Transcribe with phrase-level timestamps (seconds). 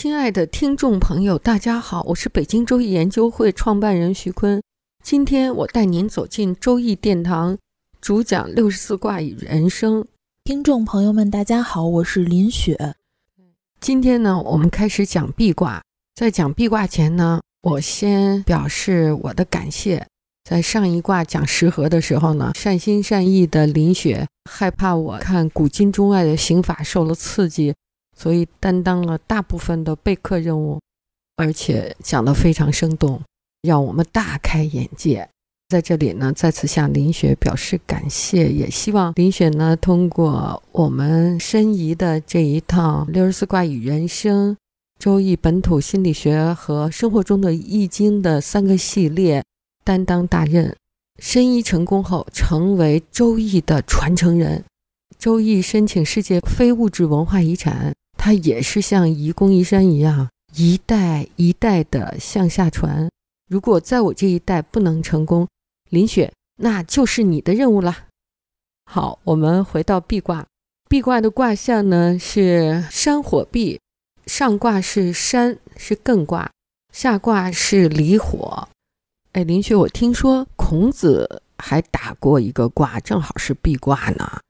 [0.00, 4.62] 亲爱的听众朋友，大家好，我是北京周易研究会创办人徐坤。
[5.02, 7.58] 今天我带您走进周易殿堂，
[8.00, 10.06] 主讲六十四卦与人生。
[10.44, 12.94] 听众朋友们，大家好，我是林雪。
[13.80, 15.82] 今天呢，我们开始讲壁卦。
[16.14, 20.06] 在讲壁卦前呢，我先表示我的感谢。
[20.48, 27.74] 在上一卦讲十合的时候呢，善心善意的林雪害怕我看古今中外的刑法受了刺激。
[28.18, 30.80] 所以担当了大部分的备课任务，
[31.36, 33.22] 而且讲得非常生动，
[33.62, 35.28] 让我们大开眼界。
[35.68, 44.50] 在这里呢，再次向林雪表示感谢，也希望林雪呢通过我们申遗的这一套《六十四卦与人生》
[44.98, 49.44] 《周易本土心理学》和生活中的易经的三个系列，
[49.84, 50.74] 担当大任，
[51.18, 54.64] 申遗成功后成为周易的传承人。
[55.18, 57.92] 周易申请世界非物质文化遗产。
[58.18, 63.08] 它也是像愚公移山一样，一代一代的向下传。
[63.48, 65.48] 如果在我这一代不能成功，
[65.88, 67.96] 林雪，那就是你的任务了。
[68.84, 70.44] 好，我们回到壁卦。
[70.88, 73.80] 壁卦的卦象呢是山火壁，
[74.26, 76.50] 上卦是山，是艮卦；
[76.92, 78.68] 下卦是离火。
[79.32, 84.40] 哎，林雪，我听说孔子还打过一个卦，正好是壁卦呢。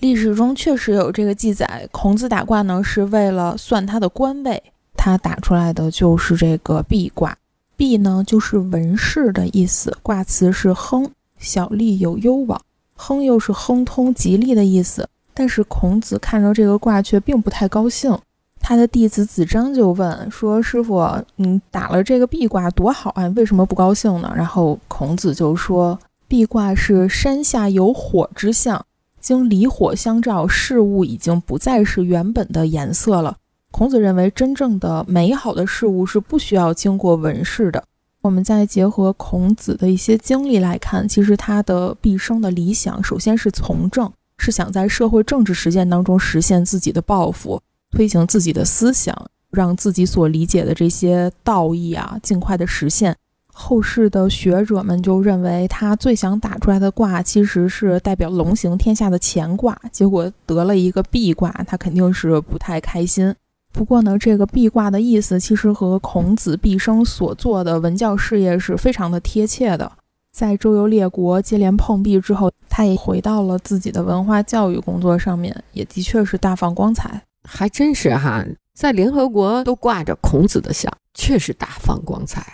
[0.00, 4.62] 历史中确实有这个记载，孔子打卦呢是为了算他的官位，
[4.96, 7.36] 他打出来的就是这个壁卦。
[7.76, 12.60] 壁呢就是文士的意思，卦辞是亨，小利有攸往，
[12.94, 15.08] 亨又是亨通吉利的意思。
[15.34, 18.16] 但是孔子看着这个卦却并不太高兴，
[18.60, 28.84] 他的弟子子张就问说：“师傅，你打了这个壁卦多好啊，为什么不高兴呢？”然后孔子就说：“壁卦是山下有火之象。”
[29.28, 33.36] 经离火相照，事物已经不再是原本的颜色了。
[33.70, 37.84] 孔子认为，真正的美好的事物是不需要经过文饰的。
[38.22, 49.14] 我们再结合孔子的一些经历来看，其实他的毕生的理想，首先是从政，是想在社会政治实践当中实现自己的抱负，推行自己的思想，
[49.50, 53.14] 让自己所理解的这些道义啊，尽快的实现。
[53.60, 63.34] 后世的学者们就认为，他最想打出来的卦其实是代表龙行天下的乾卦，结果得了一个壁卦，他肯定是不太开心。
[63.72, 69.90] 不过呢，这个壁卦的意思其实和孔子毕生所做的文教事业是非常的贴切的。
[70.32, 77.20] 在周游列国接连碰壁之后，他也回到了自己的文化教育工作上面，也的确是大放光彩。
[77.42, 82.46] 还真是哈，在联合国都挂着孔子的像，确实大放光彩。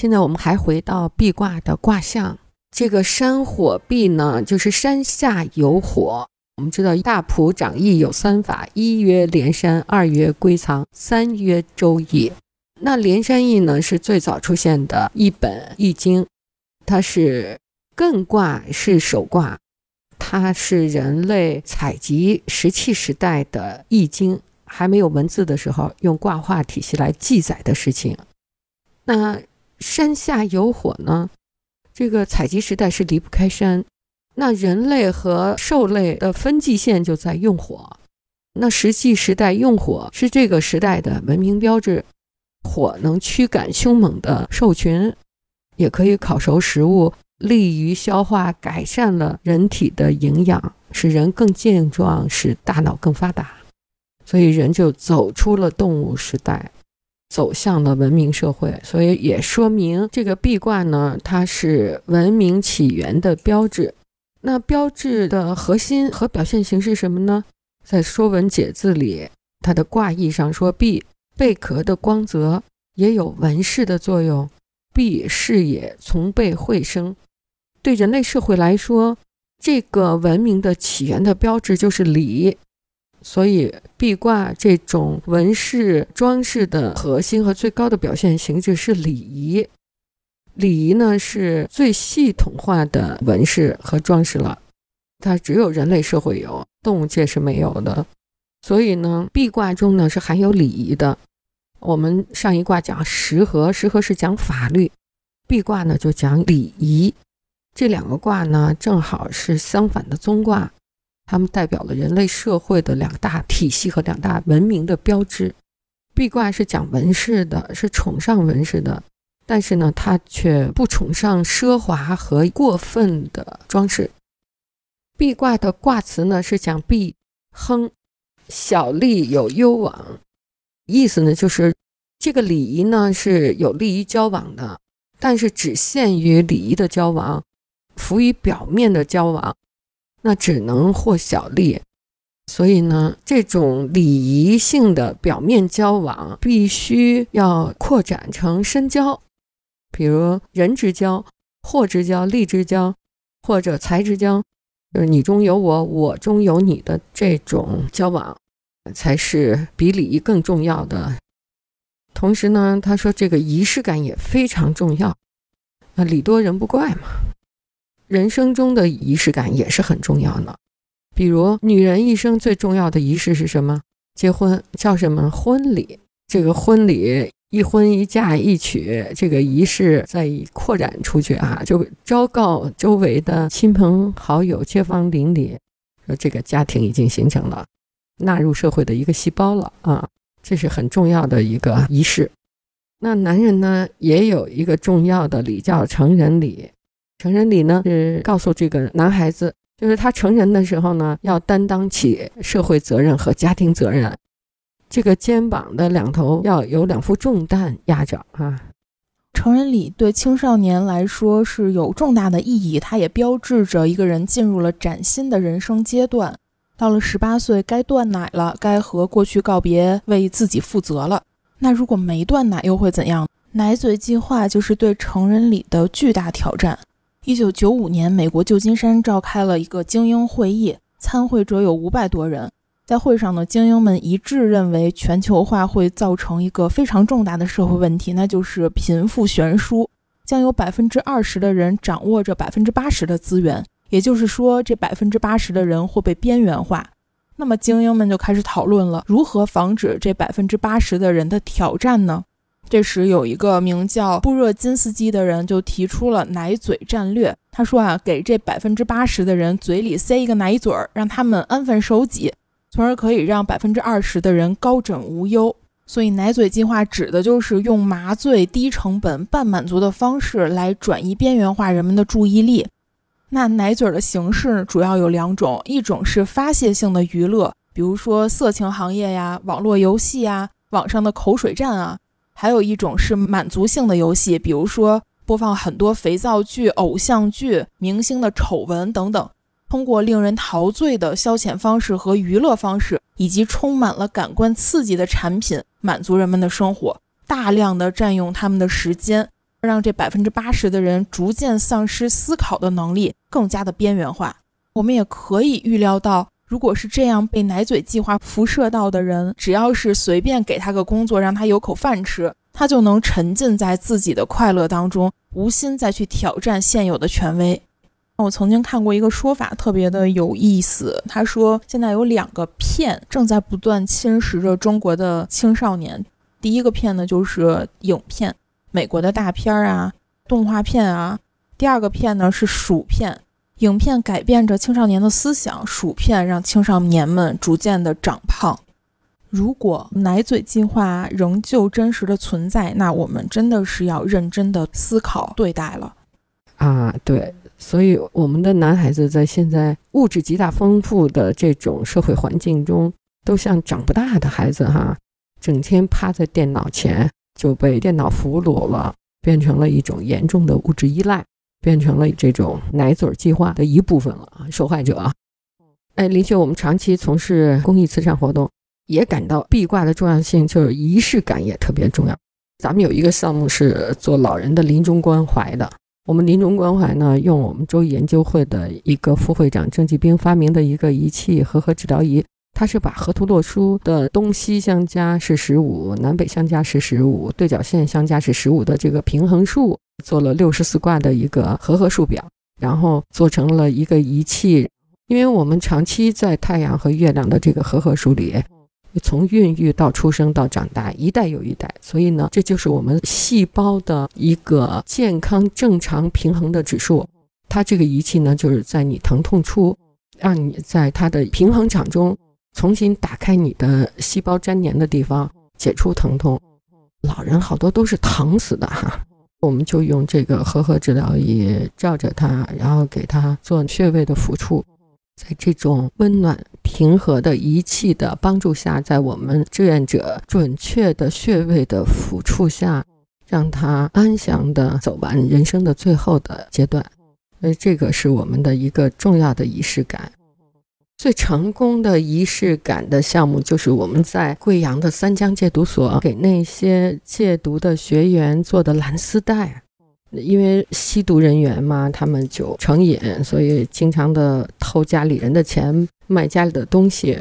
[0.00, 2.38] 现在我们还回到壁卦的卦象，
[2.70, 6.24] 这个山火壁呢，就是山下有火。
[6.58, 12.30] 我们知道大谱讲义有三法：一曰连山，二曰归藏，三曰周易。
[12.80, 16.24] 那连山易呢，是最早出现的一本易经，
[16.86, 17.58] 它是
[17.96, 19.58] 艮卦是首卦，
[20.16, 28.16] 它是人类采集石器时代的易经，还没有文字的时候，用卦画体系来记载的事情。
[29.04, 29.40] 那
[29.78, 31.30] 山下有火呢，
[31.92, 33.84] 这个采集时代是离不开山，
[34.34, 37.96] 那人类和兽类的分界线就在用火。
[38.54, 42.04] 那石器时代用火是这个时代的文明标志，
[42.68, 45.14] 火能驱赶凶猛的兽群，
[45.76, 53.58] 也可以烤熟食物，利于消化，改善了人体的营养，使人更健壮，使大脑更发达，
[54.24, 56.72] 所以人就走出了动物时代。
[57.28, 63.94] 走向了文明社会，所以也说明这个壁卦呢，它是文明起源的标志。
[64.40, 67.44] 那标志的核心和表现形式是什么呢？
[67.84, 69.28] 在《说文解字》里，
[69.60, 71.04] 它的卦意上说，壁
[71.36, 72.62] 贝壳的光泽
[72.94, 74.48] 也有纹饰的作用。
[74.94, 77.14] 壁是也，从贝会生。
[77.82, 79.16] 对人类社会来说，
[79.62, 82.56] 这个文明的起源的标志就是礼。
[83.22, 89.66] 所以，壁挂这种纹饰装饰的核心和最高的表现形式是礼仪。
[90.54, 94.60] 礼仪呢，是最系统化的纹饰和装饰了，
[95.18, 98.06] 它只有人类社会有，动物界是没有的。
[98.62, 101.16] 所以呢，壁挂中呢是含有礼仪的。
[101.78, 104.90] 我们上一卦讲十和，十和是讲法律，
[105.46, 107.14] 壁挂呢就讲礼仪。
[107.72, 110.72] 这两个卦呢正好是相反的宗卦，
[111.30, 115.54] 它们代表了人类社会的两大体系和两大文明的标志。
[116.14, 119.02] 壁挂是讲文饰的，是崇尚文饰的，
[119.44, 124.10] 但是呢，它却不崇尚奢华和过分的装饰。
[125.18, 127.14] 壁挂的卦辞呢是讲壁
[127.52, 127.90] 亨，
[128.48, 130.20] 小利有攸往。
[130.86, 131.74] 意思呢，就是
[132.18, 134.80] 这个礼仪呢是有利于交往的，
[135.20, 137.44] 但是只限于礼仪的交往，
[137.96, 139.54] 浮于表面的交往，
[140.22, 141.80] 那只能获小利。
[142.46, 149.20] 所以呢，这种礼仪性的表面交往，必须要扩展成深交，
[149.90, 151.24] 比如人之交、
[151.62, 152.94] 货之交、利之交，
[153.42, 154.42] 或者财之交，
[154.94, 158.36] 就是你中有我，我中有你的这种交往。
[158.94, 161.18] 才是比礼仪更重要的。
[162.14, 165.14] 同时呢，他说这个仪式感也非常重要。
[165.96, 167.34] 那，礼多人不怪嘛。
[168.08, 170.56] 人生中的仪式感也是很重要的。
[171.14, 173.80] 比如，女人一生最重要的仪式是什么？
[174.14, 175.30] 结婚叫什么？
[175.30, 176.00] 婚礼。
[176.26, 185.56] 这个婚礼一婚一嫁一娶，这个仪式再扩展出去啊，就昭告周围的亲朋好友、街坊邻里，
[186.06, 187.64] 说这个家庭已经形成了。
[188.18, 190.06] 纳入社会的一个细胞了啊，
[190.42, 192.30] 这是很重要的一个仪式。
[193.00, 196.70] 那男人呢，也有一个重要的礼，叫成人礼。
[197.18, 204.16] 成人礼呢，是告诉这个男孩子，就是他成人的时候呢，要担当起社会责任和家庭责任。
[204.88, 208.58] 这个肩膀的两头要有两副重担压着啊。
[209.34, 216.34] 成人礼对青少年来说是有重大的意义，它也标志着一个人进入了崭新的人生阶段。
[216.76, 221.22] 到了十八岁，该断奶了，该和过去告别，为自己负责了。
[221.58, 223.26] 那如果没断奶，又会怎样？
[223.52, 226.78] 奶嘴计划就是对成人礼的巨大挑战。
[227.28, 232.50] 一九九五年，美国旧金山召开了一个精英会议，参会者有五百多人。
[232.86, 239.90] 在会上呢，精英们一致认为，全球化会造成一个非常重大的社会问题，那就是贫富悬殊，
[240.24, 243.62] 将有百分之二十的人掌握着百分之八十的资源。
[243.90, 246.92] 也就是说，这百分之八十的人会被边缘化。
[247.36, 252.24] 那么，精英们就开始讨论了，如何防止这百分之八十的人的挑战呢？
[252.70, 257.34] 这时，有一个名叫布热津斯基的人就提出了“奶嘴战略”。
[257.50, 262.32] 他说啊，给这百分之八十的人嘴里塞一个奶嘴儿，让他们安分守己，
[262.70, 265.56] 从而可以让百分之二十的人高枕无忧。
[265.86, 272.66] 所以，奶嘴计划指的就是用麻醉、低成本、半满足的方式来转移边缘化人们的注意力。
[273.30, 281.96] 那奶嘴的形式主要有两种，一种是发泄性的娱乐，比如说色情行业呀、网络游戏呀、网上的口水战啊；
[282.40, 289.28] 还有一种是满足性的游戏，比如说播放很多肥皂剧、偶像剧、明星的丑闻等等，
[289.68, 299.28] 通过令人陶醉的消遣方式和娱乐方式，以及充满了感官刺激的产品，满足人们的生活，大量的占用他们的时间。
[299.60, 304.36] 让这百分之八十的人逐渐丧失思考的能力，更加的边缘化。
[304.74, 317.60] 我们也可以预料到，如果是这样被奶嘴计划辐射到的人，只要是随便给他个工作，让他有口饭吃，他就能沉浸在自己的快乐当中，无心再去挑战现有的权威。
[318.16, 321.04] 我曾经看过一个说法，特别的有意思。
[321.06, 326.04] 他说，现在有两个骗正在不断侵蚀着中国的青少年。
[326.40, 328.34] 第一个骗呢，就是影片。
[328.70, 329.92] 美国的大片儿啊，
[330.26, 331.18] 动画片啊。
[331.56, 333.20] 第二个片呢是薯片，
[333.58, 338.58] 影片改变着青少年的思想，薯片让青少年们逐渐的长胖。
[339.28, 345.94] 如果奶嘴计划仍旧真实的存在，那我们真的是要认真的思考对待了。
[346.56, 352.92] 啊，对，所以我们的男孩子在现在物质极大丰富的这种社会环境中，
[353.24, 354.96] 都像长不大的孩子哈，
[355.40, 357.10] 整天趴在电脑前。
[357.38, 361.24] 就被电脑俘虏了，变成了一种严重的物质依赖，
[361.60, 364.46] 变成了这种奶嘴计划的一部分了啊！
[364.50, 365.12] 受害者啊，
[365.96, 368.48] 哎，林雪，我们长期从事公益慈善活动，
[368.86, 372.16] 也感到壁挂的重要性，就是仪式感也特别重要。
[372.58, 375.70] 咱们有一个项目是做老人的临终关怀的，
[376.06, 382.24] 我们临终关怀呢，用我们周易研究会的一个副会长郑继兵发明的一个仪器——和合治疗仪。
[382.54, 392.24] 它是把河图洛书的东西相加是十五，南北相加是十五，对角线相加是十五的这个平衡数，做了六十四卦的一个和合数表，
[392.60, 394.68] 然后做成了一个仪器，
[395.06, 398.42] 因为我们长期在太阳和月亮的这个和合数里，
[399.02, 407.06] 从孕育到出生到长大，一代又一代，所以呢，这就是我们细胞的一个健康、正常、平衡的指数。
[407.48, 409.76] 它这个仪器呢，就是在你疼痛处，
[410.18, 412.16] 让你在它的平衡场中
[412.54, 416.40] 重新打开你的细胞粘连的地方，解除疼痛。
[417.02, 419.00] 老人好多都是疼死的哈，
[419.40, 424.64] 我们就用这个和合治疗仪照着他，然后给他做穴位的抚触。
[425.16, 432.84] 在这种温暖平和的仪器的帮助下，在我们志愿者准确的穴位的抚触下，
[433.26, 436.84] 让他安详的走完人生的最后的阶段。
[437.40, 440.10] 所以这个是我们的一个重要的仪式感。
[440.98, 449.62] 最成功的仪式感的项目，就是我们在贵阳的三江戒毒所给那些戒毒的学员做的蓝丝带。
[450.10, 457.20] 因为吸毒人员嘛，他们就成瘾，所以经常的偷家里人的钱，卖家里的东西，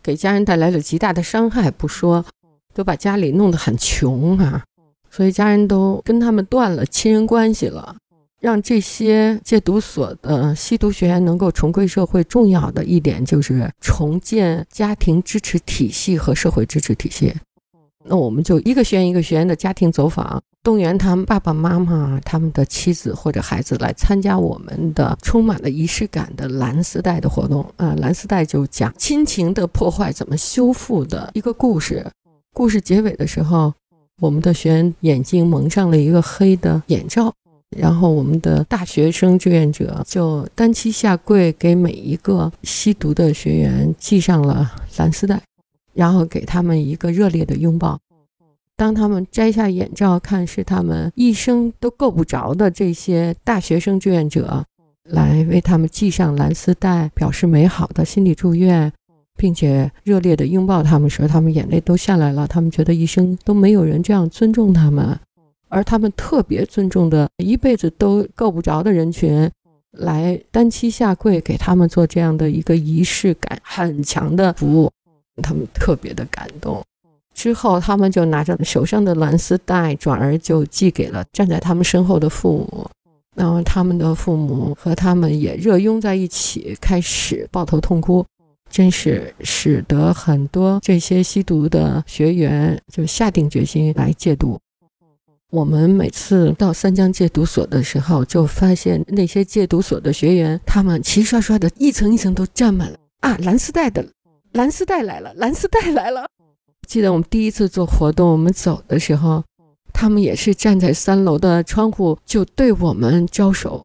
[0.00, 1.70] 给家人带来了极大的伤害。
[1.72, 2.24] 不说，
[2.72, 4.62] 都把家里弄得很穷啊，
[5.10, 7.96] 所以家人都跟他们断了亲人关系了。
[8.40, 17.34] 让这些戒毒所的吸毒学员能够重归社会，重要的一点就是重建家庭支持体系和社会支持体系。
[18.04, 27.62] 那我们就一个学员一个学员的家庭走访，动员他们爸爸妈妈、他们的妻子或者孩子来参加我们的充满了仪式感的蓝丝带的活动。
[27.76, 32.06] 啊，蓝丝带就讲亲情的破坏怎么修复的一个故事。
[32.54, 33.74] 故事结尾的时候，
[34.20, 37.34] 我们的学员眼睛蒙上了一个黑的眼罩，
[37.76, 45.40] 然后我们的大学生志愿者就单膝下跪，给每一个吸毒的学员系上了蓝丝带。
[45.94, 47.98] 然后给他们一个热烈的拥抱。
[48.76, 54.64] 当他们摘下眼罩，看是他们一生都够不着的这些大学生志愿者
[55.02, 58.92] 来为他们系上蓝丝带，表示美好的心理祝愿，
[59.36, 62.46] 并且热烈的拥抱他们时，他们眼泪都下来了。
[62.46, 65.18] 他们觉得一生都没有人这样尊重他们，
[65.68, 69.50] 而他们特别尊重的一辈子都够不着的人群，
[69.92, 74.90] 来单膝下跪给他们做这样的一个仪式感很强的服务。
[75.42, 76.82] 他们特别的感动，
[77.32, 82.88] 之后他们就拿着手上的蓝丝带，转而就寄给了站在他们身后的父母，
[83.36, 88.26] 然后他们的父母和他们也热拥在一起，开始抱头痛哭，
[88.68, 94.58] 真是使得很多这些吸毒的学员就下定决心来戒毒。
[95.50, 104.04] 我们每次到三江戒毒所的时候，就发现那些戒毒所的学员，他们齐刷刷的一层一层都站满了啊蓝丝带的。
[104.52, 106.26] 蓝丝带来了，蓝丝带来了。
[106.86, 109.42] 记得我们第一次做活动，我们走的时候，
[109.94, 113.82] 他们也是站在三楼的窗户，就对我们招手，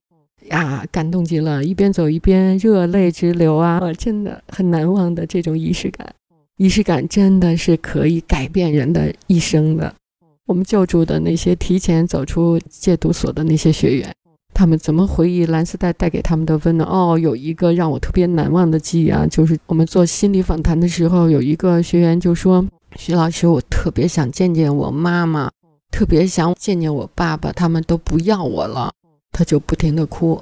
[0.50, 3.80] 呀，感动极了，一边走一边热泪直流啊！
[3.94, 6.14] 真的很难忘的这种仪式感，
[6.58, 9.96] 仪式感真的是可以改变人的一生的。
[10.46, 14.14] 我们救助的那些提前走出戒毒所的那些学员。
[14.54, 16.88] 他们怎么回忆蓝丝带带给他们的温暖？
[16.88, 22.64] 哦，有一个让我特别难忘的记忆啊，就是我们做心理访谈的时候，有一个学员就说
[22.96, 25.50] ：“徐老师，我特别想见见我妈妈，
[25.90, 28.92] 特别想见见我爸爸，他们都不要我了。”
[29.32, 30.40] 他就不停的哭。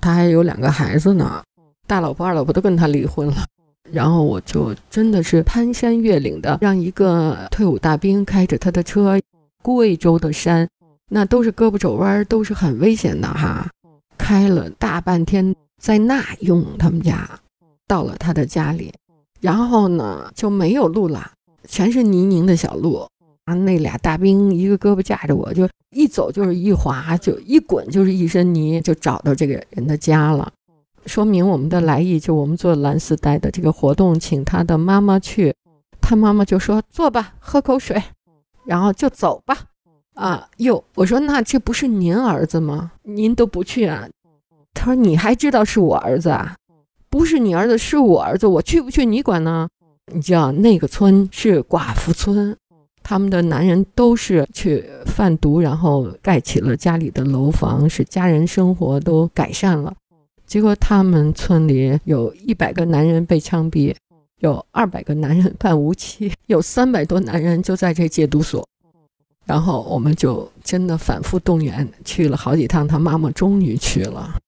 [0.00, 1.40] 他还有两个孩子呢，
[1.86, 3.44] 大老婆、二老婆都跟他离婚了。
[3.92, 9.20] 然后我就真的是攀山越岭的，让一个退伍大兵开着他的车，
[9.64, 10.68] 贵州的山。
[11.08, 13.66] 那都是胳膊肘弯，都是很危险的哈。
[14.18, 17.28] 开了大半天，在那用他们家，
[17.86, 18.92] 到了他的家里，
[19.40, 21.32] 然后呢就没有路了，
[21.66, 23.06] 全是泥泞的小路。
[23.44, 23.54] 啊。
[23.54, 30.52] 那俩大兵一个胳膊架着我，就一走就是一滑，就一滚就是一身泥，就找到这个人的家了。
[31.06, 35.54] 说明我们的来意，就我们做蓝丝带的这个活动，请他的妈妈去，
[36.00, 38.02] 他妈妈就说坐吧，喝口水，
[38.66, 39.56] 然后就走吧。
[40.14, 40.84] 啊哟！
[40.94, 42.92] 我说那这不是您儿子吗？
[43.02, 44.08] 您都不去啊？
[44.72, 46.54] 他说你还知道是我儿子啊？
[47.10, 48.46] 不是你儿子，是我儿子。
[48.46, 49.68] 我去不去你管呢？
[50.12, 52.56] 你知道那个村是寡妇村，
[53.02, 59.92] 他们的男人都是去贩毒，然后盖起了家里的楼房，使家人生活都改善了。
[60.46, 63.92] 结果他们村里有一百个男人被枪毙，
[64.40, 68.66] 有二百个男人判无期，有三百多男人就在这戒毒所。
[69.46, 74.38] 然后我们就真的反复动员去了好几趟，他妈妈终于去了。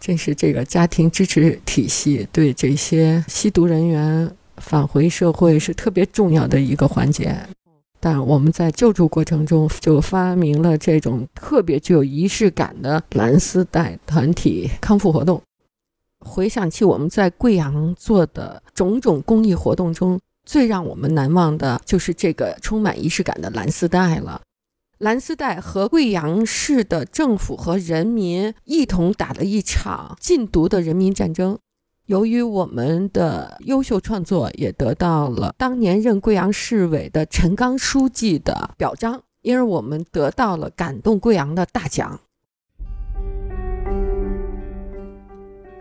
[0.00, 7.34] 这是这个家庭支持体系对这些吸毒人员返回社会是特别重要的一个环节。
[8.00, 15.40] 但我们在救助过程中就发明了这种特别具有仪式感的蓝丝带团体康复活动。
[16.24, 24.40] 回想起我们在贵阳做的种种公益活动中，最让我们难忘的就是这个充满仪式感的蓝丝带了。
[24.98, 31.58] 蓝丝带和贵阳市的政府和人民一同打了一场禁毒的人民战争。
[32.06, 42.20] 由于我们的优秀创作，也得到了当年任贵阳市委的陈刚书记的表彰，因而我们得到了感动贵阳的大奖。